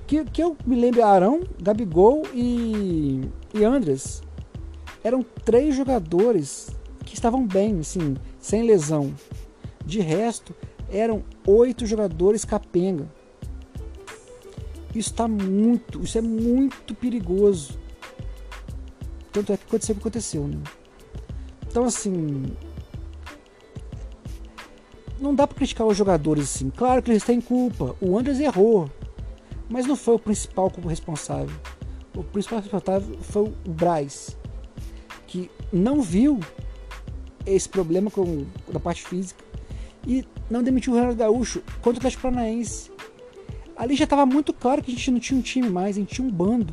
Que, 0.06 0.24
que 0.24 0.42
eu 0.42 0.56
me 0.66 0.76
lembro, 0.76 1.04
Arão, 1.04 1.40
Gabigol 1.60 2.22
e, 2.34 3.22
e 3.54 3.64
Andres. 3.64 4.22
Eram 5.02 5.24
três 5.44 5.74
jogadores 5.74 6.70
que 7.04 7.14
estavam 7.14 7.46
bem, 7.46 7.80
assim, 7.80 8.16
sem 8.38 8.64
lesão. 8.64 9.14
De 9.84 10.00
resto, 10.00 10.54
eram 10.90 11.24
oito 11.46 11.86
jogadores 11.86 12.44
capenga. 12.44 13.10
Isso 14.94 15.10
está 15.10 15.26
muito, 15.26 16.02
isso 16.02 16.18
é 16.18 16.20
muito 16.20 16.94
perigoso. 16.94 17.78
Tanto 19.32 19.52
é 19.52 19.56
que 19.56 19.64
aconteceu 19.64 19.94
o 19.94 19.96
que 19.96 20.02
aconteceu, 20.02 20.46
né? 20.46 20.58
Então, 21.66 21.84
assim. 21.84 22.54
Não 25.18 25.34
dá 25.34 25.46
para 25.46 25.56
criticar 25.56 25.86
os 25.86 25.96
jogadores 25.96 26.44
assim. 26.44 26.68
Claro 26.68 27.02
que 27.02 27.10
eles 27.10 27.24
têm 27.24 27.40
culpa. 27.40 27.96
O 28.00 28.18
Andres 28.18 28.40
errou. 28.40 28.90
Mas 29.70 29.86
não 29.86 29.96
foi 29.96 30.16
o 30.16 30.18
principal 30.18 30.70
responsável. 30.86 31.56
O 32.14 32.22
principal 32.22 32.60
responsável 32.60 33.16
foi 33.22 33.44
o 33.44 33.70
Braz. 33.70 34.36
Que 35.26 35.50
não 35.72 36.02
viu 36.02 36.40
esse 37.46 37.68
problema 37.68 38.10
com, 38.10 38.44
da 38.70 38.78
parte 38.78 39.02
física. 39.02 39.42
E 40.06 40.26
não 40.50 40.62
demitiu 40.62 40.92
o 40.92 40.96
Renato 40.96 41.16
Gaúcho 41.16 41.62
contra 41.80 41.94
o 41.94 41.96
Atlético 41.98 42.22
Paranaense. 42.22 42.91
Ali 43.82 43.96
já 43.96 44.04
estava 44.04 44.24
muito 44.24 44.52
claro 44.52 44.80
que 44.80 44.92
a 44.92 44.94
gente 44.94 45.10
não 45.10 45.18
tinha 45.18 45.36
um 45.36 45.42
time 45.42 45.68
mais, 45.68 45.96
a 45.96 45.98
gente 45.98 46.14
tinha 46.14 46.24
um 46.24 46.30
bando. 46.30 46.72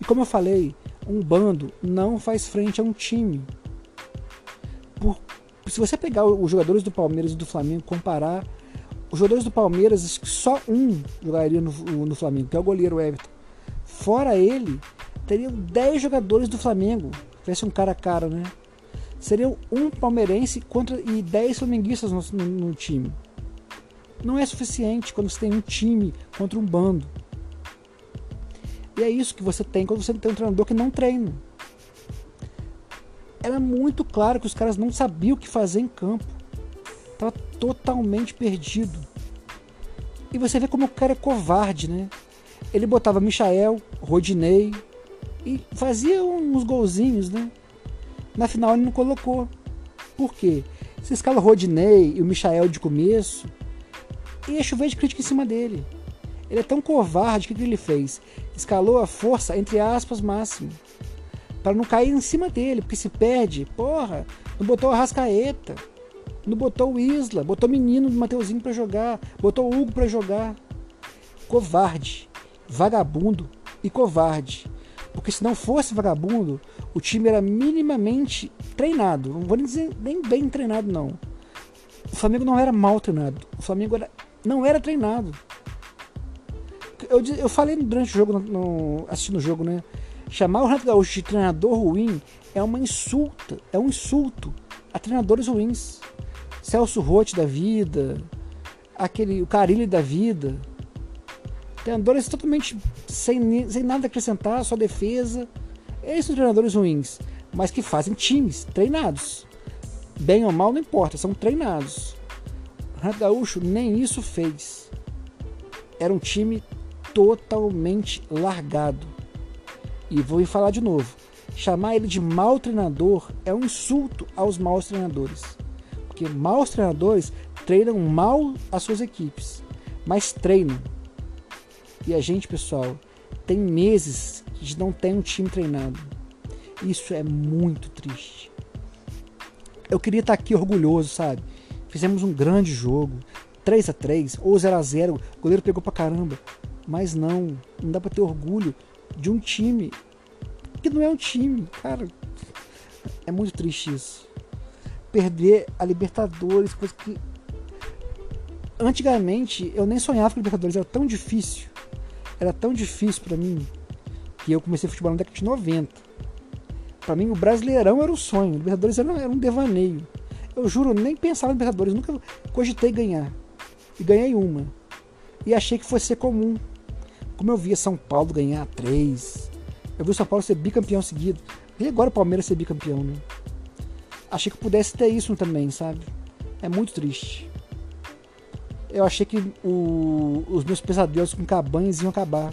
E 0.00 0.04
como 0.06 0.22
eu 0.22 0.24
falei, 0.24 0.74
um 1.06 1.20
bando 1.20 1.70
não 1.82 2.18
faz 2.18 2.48
frente 2.48 2.80
a 2.80 2.82
um 2.82 2.94
time. 2.94 3.44
Por, 4.94 5.20
se 5.66 5.78
você 5.78 5.98
pegar 5.98 6.24
os 6.24 6.50
jogadores 6.50 6.82
do 6.82 6.90
Palmeiras 6.90 7.32
e 7.32 7.36
do 7.36 7.44
Flamengo, 7.44 7.82
comparar 7.82 8.42
os 9.10 9.18
jogadores 9.18 9.44
do 9.44 9.50
Palmeiras, 9.50 10.18
só 10.22 10.58
um 10.66 11.02
jogaria 11.22 11.60
no, 11.60 11.70
no 12.06 12.14
Flamengo, 12.14 12.48
que 12.48 12.56
é 12.56 12.58
o 12.58 12.62
goleiro 12.62 12.98
Everton. 12.98 13.28
Fora 13.84 14.34
ele, 14.34 14.80
teriam 15.26 15.52
10 15.52 16.00
jogadores 16.00 16.48
do 16.48 16.56
Flamengo. 16.56 17.10
Tivesse 17.44 17.66
um 17.66 17.70
cara 17.70 17.92
a 17.92 17.94
cara, 17.94 18.30
né? 18.30 18.44
Seriam 19.18 19.58
um 19.70 19.90
palmeirense 19.90 20.62
contra, 20.62 20.98
e 20.98 21.20
10 21.20 21.58
flamenguistas 21.58 22.10
no, 22.10 22.24
no, 22.32 22.46
no 22.46 22.74
time. 22.74 23.12
Não 24.24 24.38
é 24.38 24.44
suficiente 24.44 25.14
quando 25.14 25.30
você 25.30 25.40
tem 25.40 25.52
um 25.52 25.60
time 25.60 26.12
contra 26.36 26.58
um 26.58 26.64
bando. 26.64 27.06
E 28.96 29.02
é 29.02 29.08
isso 29.08 29.34
que 29.34 29.42
você 29.42 29.64
tem 29.64 29.86
quando 29.86 30.02
você 30.02 30.12
tem 30.12 30.30
um 30.30 30.34
treinador 30.34 30.66
que 30.66 30.74
não 30.74 30.90
treina. 30.90 31.32
Era 33.42 33.58
muito 33.58 34.04
claro 34.04 34.38
que 34.38 34.46
os 34.46 34.52
caras 34.52 34.76
não 34.76 34.92
sabiam 34.92 35.34
o 35.34 35.38
que 35.38 35.48
fazer 35.48 35.80
em 35.80 35.88
campo. 35.88 36.24
Tava 37.16 37.32
totalmente 37.58 38.34
perdido. 38.34 38.98
E 40.32 40.38
você 40.38 40.60
vê 40.60 40.68
como 40.68 40.84
o 40.84 40.88
cara 40.88 41.12
é 41.12 41.16
covarde, 41.16 41.88
né? 41.88 42.08
Ele 42.72 42.86
botava 42.86 43.20
Michael, 43.20 43.80
Rodinei 44.00 44.72
e 45.44 45.60
fazia 45.72 46.22
uns 46.22 46.62
golzinhos, 46.62 47.30
né? 47.30 47.50
Na 48.36 48.46
final 48.46 48.74
ele 48.74 48.84
não 48.84 48.92
colocou. 48.92 49.48
Por 50.16 50.34
quê? 50.34 50.62
Se 51.02 51.14
escala 51.14 51.38
o 51.38 51.42
Rodinei 51.42 52.12
e 52.16 52.22
o 52.22 52.24
Michael 52.24 52.68
de 52.68 52.78
começo, 52.78 53.46
ia 54.48 54.62
chover 54.62 54.88
de 54.88 54.96
crítica 54.96 55.20
em 55.20 55.24
cima 55.24 55.44
dele. 55.44 55.84
Ele 56.50 56.60
é 56.60 56.64
tão 56.64 56.80
covarde 56.80 57.46
que 57.46 57.52
o 57.52 57.56
que 57.56 57.62
ele 57.62 57.76
fez? 57.76 58.20
Escalou 58.56 58.98
a 58.98 59.06
força, 59.06 59.56
entre 59.56 59.78
aspas, 59.78 60.20
máximo. 60.20 60.70
para 61.62 61.74
não 61.74 61.84
cair 61.84 62.08
em 62.08 62.20
cima 62.20 62.48
dele, 62.48 62.80
porque 62.80 62.96
se 62.96 63.08
perde, 63.08 63.66
porra, 63.76 64.26
não 64.58 64.66
botou 64.66 64.90
a 64.90 64.96
Rascaeta, 64.96 65.74
não 66.46 66.56
botou 66.56 66.94
o 66.94 66.98
Isla, 66.98 67.44
botou 67.44 67.68
o 67.68 67.72
menino 67.72 68.08
do 68.08 68.16
Mateuzinho 68.16 68.60
para 68.60 68.72
jogar, 68.72 69.20
botou 69.38 69.66
o 69.66 69.80
Hugo 69.80 69.92
para 69.92 70.08
jogar. 70.08 70.56
Covarde, 71.46 72.30
vagabundo, 72.66 73.48
e 73.82 73.90
covarde. 73.90 74.66
Porque 75.12 75.32
se 75.32 75.42
não 75.42 75.54
fosse 75.54 75.94
vagabundo, 75.94 76.60
o 76.94 77.00
time 77.00 77.28
era 77.28 77.40
minimamente 77.40 78.50
treinado. 78.76 79.30
Não 79.30 79.40
vou 79.40 79.56
nem 79.56 79.66
dizer 79.66 79.90
nem 80.00 80.22
bem 80.22 80.48
treinado, 80.48 80.90
não. 80.90 81.18
O 82.12 82.16
Flamengo 82.16 82.44
não 82.44 82.58
era 82.58 82.72
mal 82.72 83.00
treinado. 83.00 83.40
O 83.58 83.62
Flamengo 83.62 83.96
era, 83.96 84.10
não 84.44 84.64
era 84.64 84.80
treinado. 84.80 85.32
Eu, 87.08 87.24
eu 87.36 87.48
falei 87.48 87.76
durante 87.76 88.10
o 88.10 88.12
jogo, 88.12 88.38
no, 88.38 89.06
assistindo 89.08 89.36
o 89.36 89.40
jogo, 89.40 89.64
né? 89.64 89.82
Chamar 90.28 90.62
o 90.62 90.66
Renato 90.66 90.86
Gaúcho 90.86 91.14
de 91.14 91.22
treinador 91.22 91.74
ruim 91.74 92.22
é 92.54 92.62
uma 92.62 92.78
insulta, 92.78 93.58
é 93.72 93.78
um 93.78 93.88
insulto 93.88 94.54
a 94.92 94.98
treinadores 94.98 95.48
ruins. 95.48 96.00
Celso 96.62 97.00
Rotti 97.00 97.34
da 97.34 97.44
vida, 97.44 98.18
aquele 98.94 99.42
o 99.42 99.46
Carilli 99.46 99.86
da 99.86 100.00
vida. 100.00 100.60
Treinadores 101.82 102.28
totalmente 102.28 102.76
sem, 103.08 103.68
sem 103.68 103.82
nada 103.82 104.06
acrescentar, 104.06 104.64
só 104.64 104.76
defesa. 104.76 105.48
Esses 106.02 106.26
são 106.26 106.34
treinadores 106.34 106.74
ruins, 106.74 107.18
mas 107.52 107.70
que 107.70 107.82
fazem 107.82 108.14
times 108.14 108.64
treinados. 108.64 109.46
Bem 110.20 110.44
ou 110.44 110.52
mal, 110.52 110.72
não 110.72 110.80
importa, 110.80 111.16
são 111.16 111.32
treinados. 111.32 112.14
Renato 113.00 113.18
Gaúcho 113.18 113.60
nem 113.64 113.98
isso 113.98 114.20
fez. 114.20 114.90
Era 115.98 116.12
um 116.12 116.18
time 116.18 116.62
totalmente 117.14 118.22
largado. 118.30 119.06
E 120.10 120.20
vou 120.20 120.44
falar 120.44 120.70
de 120.70 120.82
novo. 120.82 121.16
Chamar 121.56 121.96
ele 121.96 122.06
de 122.06 122.20
mau 122.20 122.60
treinador 122.60 123.30
é 123.44 123.54
um 123.54 123.60
insulto 123.60 124.26
aos 124.36 124.58
maus 124.58 124.88
treinadores. 124.88 125.56
Porque 126.08 126.28
maus 126.28 126.70
treinadores 126.70 127.32
treinam 127.64 127.98
mal 127.98 128.52
as 128.70 128.82
suas 128.82 129.00
equipes, 129.00 129.62
mas 130.06 130.32
treinam. 130.32 130.78
E 132.06 132.14
a 132.14 132.20
gente, 132.20 132.46
pessoal, 132.46 132.98
tem 133.46 133.56
meses 133.56 134.44
de 134.60 134.78
não 134.78 134.92
ter 134.92 135.12
um 135.12 135.22
time 135.22 135.48
treinado. 135.48 135.98
Isso 136.82 137.14
é 137.14 137.22
muito 137.22 137.90
triste. 137.90 138.50
Eu 139.88 139.98
queria 139.98 140.20
estar 140.20 140.34
aqui 140.34 140.54
orgulhoso, 140.54 141.08
sabe? 141.08 141.42
Fizemos 141.90 142.22
um 142.22 142.32
grande 142.32 142.72
jogo, 142.72 143.18
3 143.64 143.88
a 143.88 143.92
3 143.92 144.38
ou 144.40 144.56
0 144.56 144.76
a 144.76 144.82
0 144.82 145.14
o 145.14 145.40
goleiro 145.42 145.62
pegou 145.62 145.82
pra 145.82 145.92
caramba. 145.92 146.38
Mas 146.86 147.14
não, 147.14 147.58
não 147.82 147.90
dá 147.90 148.00
pra 148.00 148.10
ter 148.10 148.20
orgulho 148.20 148.74
de 149.16 149.28
um 149.30 149.38
time 149.38 149.90
que 150.80 150.88
não 150.88 151.02
é 151.02 151.08
um 151.08 151.16
time, 151.16 151.66
cara. 151.82 152.08
É 153.26 153.32
muito 153.32 153.52
triste 153.52 153.92
isso. 153.92 154.28
Perder 155.12 155.66
a 155.78 155.84
Libertadores, 155.84 156.74
coisa 156.74 156.94
que. 156.94 157.16
Antigamente 158.78 159.72
eu 159.74 159.84
nem 159.84 159.98
sonhava 159.98 160.32
com 160.32 160.40
Libertadores, 160.40 160.76
era 160.76 160.84
tão 160.84 161.04
difícil. 161.04 161.68
Era 162.38 162.52
tão 162.52 162.72
difícil 162.72 163.22
para 163.24 163.36
mim 163.36 163.66
que 164.44 164.52
eu 164.52 164.60
comecei 164.60 164.88
futebol 164.88 165.10
na 165.10 165.18
década 165.18 165.36
de 165.36 165.44
90. 165.44 165.94
Para 167.00 167.16
mim 167.16 167.30
o 167.30 167.34
Brasileirão 167.34 168.00
era 168.00 168.12
o 168.12 168.16
sonho, 168.16 168.54
o 168.54 168.58
Libertadores 168.58 168.98
era 168.98 169.28
um 169.28 169.36
devaneio. 169.36 170.06
Eu 170.54 170.68
juro, 170.68 170.92
nem 170.92 171.16
pensava 171.16 171.52
em 171.52 171.54
Libertadores, 171.54 171.94
nunca 171.94 172.20
cogitei 172.52 172.90
ganhar. 172.90 173.32
E 173.98 174.04
ganhei 174.04 174.34
uma. 174.34 174.66
E 175.46 175.54
achei 175.54 175.78
que 175.78 175.84
fosse 175.84 176.06
ser 176.06 176.16
comum. 176.16 176.56
Como 177.36 177.50
eu 177.50 177.56
via 177.56 177.76
São 177.76 177.96
Paulo 177.96 178.32
ganhar 178.34 178.66
três, 178.66 179.50
eu 179.98 180.04
vi 180.04 180.14
São 180.14 180.26
Paulo 180.26 180.42
ser 180.42 180.54
bicampeão 180.54 181.00
seguido. 181.00 181.40
E 181.78 181.88
agora 181.88 182.10
o 182.10 182.12
Palmeiras 182.12 182.46
ser 182.46 182.54
bicampeão, 182.54 183.02
né? 183.02 183.14
Achei 184.30 184.52
que 184.52 184.58
pudesse 184.58 184.96
ter 184.96 185.08
isso 185.08 185.34
também, 185.34 185.70
sabe? 185.70 186.00
É 186.62 186.68
muito 186.68 186.92
triste. 186.92 187.50
Eu 188.90 189.04
achei 189.04 189.24
que 189.24 189.38
o, 189.64 190.44
os 190.48 190.64
meus 190.64 190.80
pesadelos 190.80 191.32
com 191.34 191.44
Cabanhas 191.44 192.00
iam 192.00 192.10
acabar. 192.10 192.52